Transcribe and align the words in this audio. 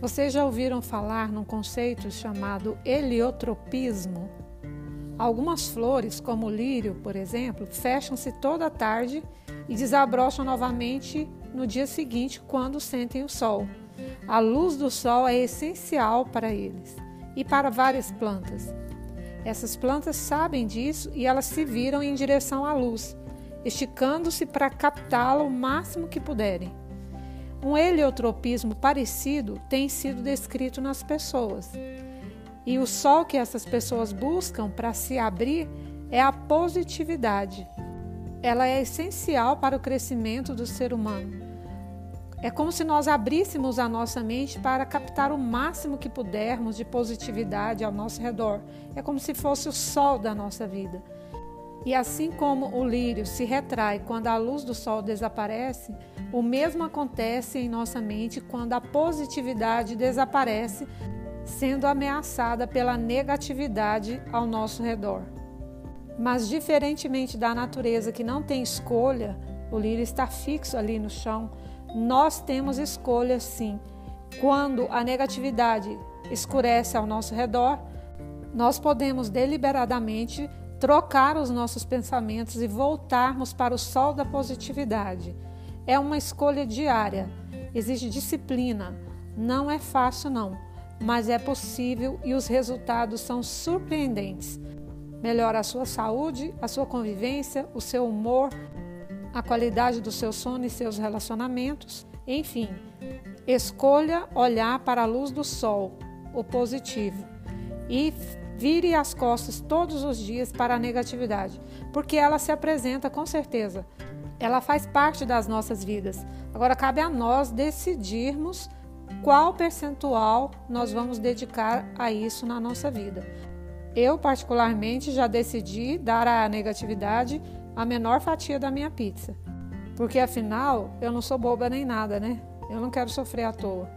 Vocês 0.00 0.32
já 0.32 0.46
ouviram 0.46 0.80
falar 0.80 1.30
num 1.30 1.44
conceito 1.44 2.10
chamado 2.10 2.78
heliotropismo? 2.86 4.30
Algumas 5.18 5.68
flores, 5.68 6.18
como 6.18 6.46
o 6.46 6.50
lírio, 6.50 6.94
por 7.02 7.14
exemplo, 7.14 7.66
fecham-se 7.66 8.32
toda 8.40 8.70
tarde 8.70 9.22
e 9.68 9.76
desabrocham 9.76 10.42
novamente 10.42 11.28
no 11.52 11.66
dia 11.66 11.86
seguinte, 11.86 12.40
quando 12.40 12.80
sentem 12.80 13.22
o 13.22 13.28
sol. 13.28 13.68
A 14.26 14.38
luz 14.38 14.74
do 14.78 14.90
sol 14.90 15.28
é 15.28 15.36
essencial 15.36 16.24
para 16.24 16.50
eles 16.50 16.96
e 17.36 17.44
para 17.44 17.68
várias 17.68 18.10
plantas. 18.10 18.72
Essas 19.44 19.76
plantas 19.76 20.16
sabem 20.16 20.66
disso 20.66 21.10
e 21.12 21.26
elas 21.26 21.44
se 21.44 21.62
viram 21.62 22.02
em 22.02 22.14
direção 22.14 22.64
à 22.64 22.72
luz, 22.72 23.14
esticando-se 23.66 24.46
para 24.46 24.70
captá-la 24.70 25.42
o 25.42 25.50
máximo 25.50 26.08
que 26.08 26.18
puderem. 26.18 26.72
Um 27.62 27.76
heliotropismo 27.76 28.74
parecido 28.74 29.60
tem 29.68 29.88
sido 29.88 30.22
descrito 30.22 30.80
nas 30.80 31.02
pessoas. 31.02 31.70
E 32.64 32.78
o 32.78 32.86
sol 32.86 33.24
que 33.24 33.36
essas 33.36 33.64
pessoas 33.64 34.12
buscam 34.12 34.70
para 34.70 34.94
se 34.94 35.18
abrir 35.18 35.68
é 36.10 36.20
a 36.20 36.32
positividade. 36.32 37.66
Ela 38.42 38.66
é 38.66 38.80
essencial 38.80 39.58
para 39.58 39.76
o 39.76 39.80
crescimento 39.80 40.54
do 40.54 40.66
ser 40.66 40.94
humano. 40.94 41.40
É 42.42 42.50
como 42.50 42.72
se 42.72 42.82
nós 42.84 43.06
abríssemos 43.06 43.78
a 43.78 43.86
nossa 43.86 44.22
mente 44.22 44.58
para 44.58 44.86
captar 44.86 45.30
o 45.30 45.36
máximo 45.36 45.98
que 45.98 46.08
pudermos 46.08 46.74
de 46.74 46.86
positividade 46.86 47.84
ao 47.84 47.92
nosso 47.92 48.22
redor. 48.22 48.60
É 48.96 49.02
como 49.02 49.18
se 49.18 49.34
fosse 49.34 49.68
o 49.68 49.72
sol 49.72 50.18
da 50.18 50.34
nossa 50.34 50.66
vida. 50.66 51.02
E 51.84 51.94
assim 51.94 52.30
como 52.30 52.76
o 52.76 52.86
lírio 52.86 53.24
se 53.24 53.44
retrai 53.44 54.00
quando 54.00 54.26
a 54.26 54.36
luz 54.36 54.64
do 54.64 54.74
sol 54.74 55.00
desaparece, 55.00 55.94
o 56.32 56.42
mesmo 56.42 56.84
acontece 56.84 57.58
em 57.58 57.68
nossa 57.68 58.00
mente 58.00 58.40
quando 58.40 58.74
a 58.74 58.80
positividade 58.80 59.96
desaparece, 59.96 60.86
sendo 61.44 61.86
ameaçada 61.86 62.66
pela 62.66 62.96
negatividade 62.98 64.22
ao 64.30 64.46
nosso 64.46 64.82
redor. 64.82 65.22
Mas, 66.18 66.48
diferentemente 66.48 67.38
da 67.38 67.54
natureza 67.54 68.12
que 68.12 68.22
não 68.22 68.42
tem 68.42 68.62
escolha, 68.62 69.38
o 69.72 69.78
lírio 69.78 70.02
está 70.02 70.26
fixo 70.26 70.76
ali 70.76 70.98
no 70.98 71.08
chão, 71.08 71.50
nós 71.94 72.42
temos 72.42 72.78
escolha 72.78 73.40
sim. 73.40 73.80
Quando 74.38 74.86
a 74.90 75.02
negatividade 75.02 75.98
escurece 76.30 76.96
ao 76.96 77.06
nosso 77.06 77.34
redor, 77.34 77.78
nós 78.52 78.78
podemos 78.78 79.30
deliberadamente 79.30 80.48
trocar 80.80 81.36
os 81.36 81.50
nossos 81.50 81.84
pensamentos 81.84 82.56
e 82.56 82.66
voltarmos 82.66 83.52
para 83.52 83.74
o 83.74 83.78
sol 83.78 84.14
da 84.14 84.24
positividade. 84.24 85.36
É 85.86 85.98
uma 85.98 86.16
escolha 86.16 86.66
diária, 86.66 87.30
exige 87.74 88.08
disciplina. 88.08 88.98
Não 89.36 89.70
é 89.70 89.78
fácil, 89.78 90.30
não, 90.30 90.56
mas 91.00 91.28
é 91.28 91.38
possível 91.38 92.18
e 92.24 92.32
os 92.32 92.46
resultados 92.46 93.20
são 93.20 93.42
surpreendentes. 93.42 94.58
Melhora 95.22 95.58
a 95.58 95.62
sua 95.62 95.84
saúde, 95.84 96.54
a 96.62 96.66
sua 96.66 96.86
convivência, 96.86 97.68
o 97.74 97.80
seu 97.80 98.06
humor, 98.06 98.48
a 99.34 99.42
qualidade 99.42 100.00
do 100.00 100.10
seu 100.10 100.32
sono 100.32 100.64
e 100.64 100.70
seus 100.70 100.96
relacionamentos. 100.96 102.06
Enfim, 102.26 102.70
escolha 103.46 104.26
olhar 104.34 104.78
para 104.78 105.02
a 105.02 105.06
luz 105.06 105.30
do 105.30 105.44
sol, 105.44 105.98
o 106.32 106.42
positivo, 106.42 107.22
e 107.88 108.14
Vire 108.60 108.94
as 108.94 109.14
costas 109.14 109.58
todos 109.58 110.04
os 110.04 110.18
dias 110.18 110.52
para 110.52 110.74
a 110.74 110.78
negatividade, 110.78 111.58
porque 111.94 112.18
ela 112.18 112.38
se 112.38 112.52
apresenta 112.52 113.08
com 113.08 113.24
certeza. 113.24 113.86
Ela 114.38 114.60
faz 114.60 114.84
parte 114.84 115.24
das 115.24 115.48
nossas 115.48 115.82
vidas. 115.82 116.26
Agora 116.52 116.76
cabe 116.76 117.00
a 117.00 117.08
nós 117.08 117.50
decidirmos 117.50 118.68
qual 119.24 119.54
percentual 119.54 120.50
nós 120.68 120.92
vamos 120.92 121.18
dedicar 121.18 121.90
a 121.98 122.12
isso 122.12 122.44
na 122.44 122.60
nossa 122.60 122.90
vida. 122.90 123.26
Eu, 123.96 124.18
particularmente, 124.18 125.10
já 125.10 125.26
decidi 125.26 125.96
dar 125.96 126.28
à 126.28 126.46
negatividade 126.46 127.40
a 127.74 127.86
menor 127.86 128.20
fatia 128.20 128.58
da 128.58 128.70
minha 128.70 128.90
pizza. 128.90 129.34
Porque 129.96 130.18
afinal, 130.18 130.98
eu 131.00 131.10
não 131.10 131.22
sou 131.22 131.38
boba 131.38 131.70
nem 131.70 131.86
nada, 131.86 132.20
né? 132.20 132.38
Eu 132.70 132.78
não 132.78 132.90
quero 132.90 133.08
sofrer 133.08 133.44
à 133.44 133.54
toa. 133.54 133.88